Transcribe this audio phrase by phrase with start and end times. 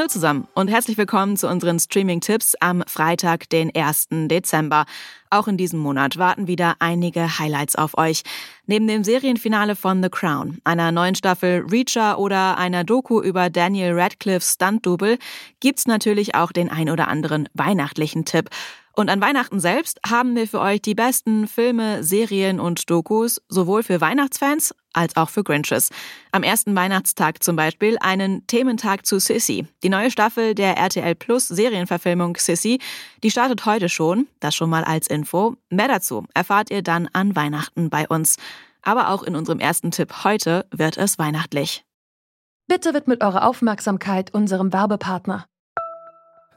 [0.00, 4.08] Hallo zusammen und herzlich willkommen zu unseren Streaming-Tipps am Freitag, den 1.
[4.28, 4.86] Dezember.
[5.28, 8.22] Auch in diesem Monat warten wieder einige Highlights auf euch.
[8.64, 13.92] Neben dem Serienfinale von The Crown, einer neuen Staffel Reacher oder einer Doku über Daniel
[13.92, 15.18] Radcliffe's Stunt-Double
[15.60, 18.48] gibt's natürlich auch den ein oder anderen weihnachtlichen Tipp.
[18.94, 23.82] Und an Weihnachten selbst haben wir für euch die besten Filme, Serien und Dokus, sowohl
[23.82, 25.90] für Weihnachtsfans als auch für Grinches.
[26.32, 29.66] Am ersten Weihnachtstag zum Beispiel einen Thementag zu Sissy.
[29.82, 32.80] Die neue Staffel der RTL Plus Serienverfilmung Sissy,
[33.22, 34.26] die startet heute schon.
[34.40, 35.56] Das schon mal als Info.
[35.70, 38.36] Mehr dazu erfahrt ihr dann an Weihnachten bei uns.
[38.82, 41.84] Aber auch in unserem ersten Tipp heute wird es weihnachtlich.
[42.66, 45.46] Bitte widmet eure Aufmerksamkeit unserem Werbepartner.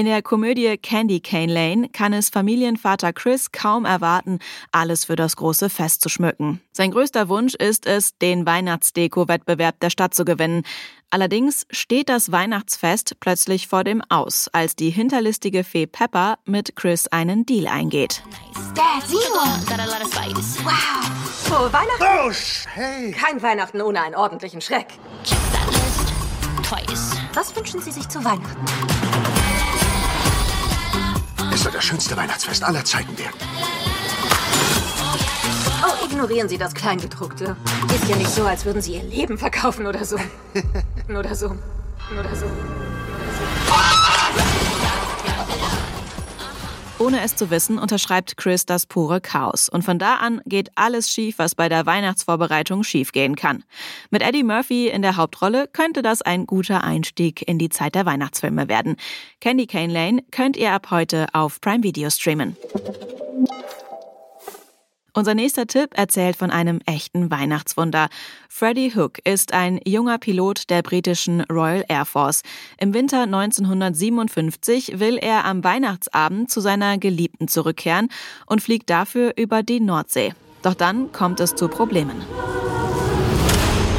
[0.00, 4.38] In der Komödie Candy Cane Lane kann es Familienvater Chris kaum erwarten,
[4.72, 6.62] alles für das große Fest zu schmücken.
[6.72, 10.62] Sein größter Wunsch ist es, den Weihnachtsdeko-Wettbewerb der Stadt zu gewinnen.
[11.10, 17.06] Allerdings steht das Weihnachtsfest plötzlich vor dem Aus, als die hinterlistige Fee Pepper mit Chris
[17.08, 18.22] einen Deal eingeht.
[18.74, 19.20] Dad, Wow.
[21.44, 22.02] Frohe Weihnachten.
[22.02, 22.32] Oh,
[22.72, 23.10] hey.
[23.10, 24.86] Kein Weihnachten ohne einen ordentlichen Schreck.
[27.34, 29.89] Was wünschen Sie sich zu Weihnachten?
[31.52, 33.34] Es soll das schönste Weihnachtsfest aller Zeiten werden.
[35.82, 37.56] Oh, ignorieren Sie das Kleingedruckte.
[37.94, 40.16] Ist ja nicht so, als würden Sie Ihr Leben verkaufen oder so.
[41.08, 41.56] oder so.
[42.18, 42.46] Oder so.
[47.00, 49.70] Ohne es zu wissen, unterschreibt Chris das pure Chaos.
[49.70, 53.64] Und von da an geht alles schief, was bei der Weihnachtsvorbereitung schiefgehen kann.
[54.10, 58.04] Mit Eddie Murphy in der Hauptrolle könnte das ein guter Einstieg in die Zeit der
[58.04, 58.96] Weihnachtsfilme werden.
[59.40, 62.54] Candy Cane Lane könnt ihr ab heute auf Prime Video streamen.
[65.12, 68.08] Unser nächster Tipp erzählt von einem echten Weihnachtswunder.
[68.48, 72.42] Freddie Hook ist ein junger Pilot der britischen Royal Air Force.
[72.78, 78.08] Im Winter 1957 will er am Weihnachtsabend zu seiner Geliebten zurückkehren
[78.46, 80.32] und fliegt dafür über die Nordsee.
[80.62, 82.22] Doch dann kommt es zu Problemen.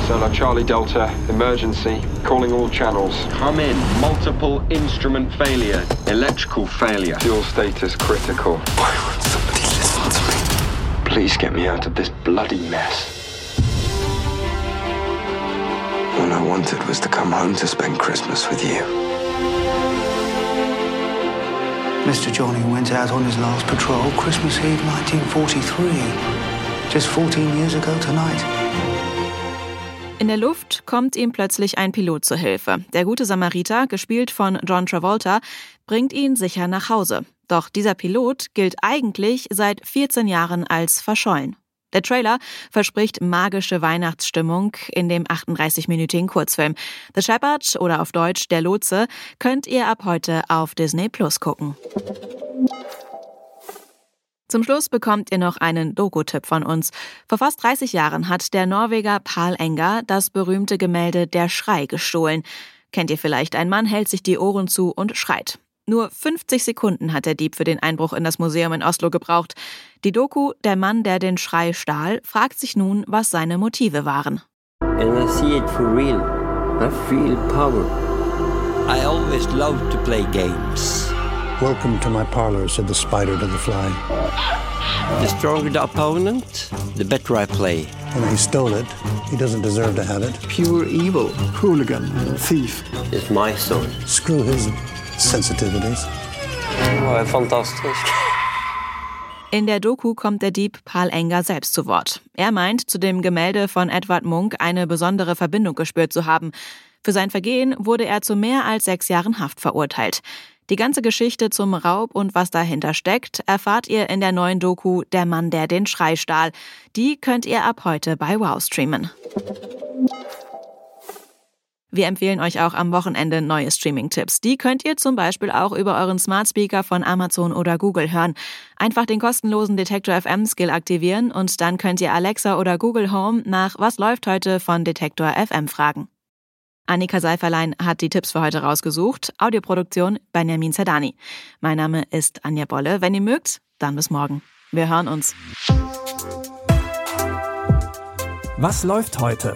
[0.08, 3.14] Solar Charlie Delta, emergency, calling all channels.
[3.40, 7.18] Come in, multiple instrument failure, electrical failure.
[7.20, 8.60] Fuel status critical.
[11.12, 13.60] Please get me out of this bloody mess.
[16.18, 18.82] All I wanted was to come home to spend Christmas with you.
[22.06, 22.32] Mr.
[22.32, 26.94] Johnny went out on his last patrol Christmas Eve 1943.
[26.94, 28.42] Just 14 years ago tonight.
[30.18, 32.86] In der Luft kommt ihm plötzlich ein Pilot zur Hilfe.
[32.94, 35.42] Der gute Samariter, gespielt von John Travolta,
[35.88, 37.26] bringt ihn sicher nach Hause.
[37.52, 41.58] Doch dieser Pilot gilt eigentlich seit 14 Jahren als verschollen.
[41.92, 42.40] Der Trailer
[42.72, 46.76] verspricht magische Weihnachtsstimmung in dem 38-minütigen Kurzfilm.
[47.14, 49.08] The Shepherd oder auf Deutsch Der Lotse
[49.38, 51.76] könnt ihr ab heute auf Disney Plus gucken.
[54.48, 56.92] Zum Schluss bekommt ihr noch einen Doku-Tipp von uns.
[57.28, 62.44] Vor fast 30 Jahren hat der Norweger Paul Enger das berühmte Gemälde Der Schrei gestohlen.
[62.94, 65.60] Kennt ihr vielleicht, ein Mann hält sich die Ohren zu und schreit.
[65.88, 69.56] Nur 50 Sekunden hat der Dieb für den Einbruch in das Museum in Oslo gebraucht.
[70.04, 74.42] Die Doku Der Mann, der den Schrei stahl, fragt sich nun, was seine Motive waren.
[74.82, 76.22] And I see it for real.
[76.80, 77.84] I feel power.
[78.88, 81.12] I always loved to play games.
[81.62, 83.92] Welcome to my parlor, said the spider to the fly.
[85.22, 87.88] The stronger the opponent, the better I play.
[88.16, 88.86] And he stole it.
[89.30, 90.40] He doesn't deserve to have it.
[90.48, 91.30] Pure evil,
[91.60, 92.06] hooligan,
[92.38, 92.84] thief.
[93.12, 93.90] It's my sword.
[94.06, 94.68] Screw his
[95.18, 96.08] sensitivities.
[97.04, 98.06] Oh, fantastisk.
[99.52, 102.22] In der Doku kommt der Dieb Paul Enger selbst zu Wort.
[102.36, 106.52] Er meint, zu dem Gemälde von Edward Munk eine besondere Verbindung gespürt zu haben.
[107.04, 110.22] Für sein Vergehen wurde er zu mehr als sechs Jahren Haft verurteilt.
[110.70, 115.04] Die ganze Geschichte zum Raub und was dahinter steckt, erfahrt ihr in der neuen Doku
[115.12, 116.52] Der Mann, der den Schrei stahl.
[116.96, 119.10] Die könnt ihr ab heute bei Wow streamen.
[121.92, 124.40] Wir empfehlen euch auch am Wochenende neue Streaming-Tipps.
[124.40, 128.34] Die könnt ihr zum Beispiel auch über euren Smart Speaker von Amazon oder Google hören.
[128.78, 133.44] Einfach den kostenlosen Detektor FM Skill aktivieren und dann könnt ihr Alexa oder Google Home
[133.46, 136.08] nach Was läuft heute von Detektor FM fragen.
[136.88, 139.34] Annika Seiferlein hat die Tipps für heute rausgesucht.
[139.38, 141.16] Audioproduktion Benjamin Zerdani.
[141.60, 143.02] Mein Name ist Anja Bolle.
[143.02, 144.42] Wenn ihr mögt, dann bis morgen.
[144.72, 145.36] Wir hören uns.
[148.58, 149.56] Was läuft heute?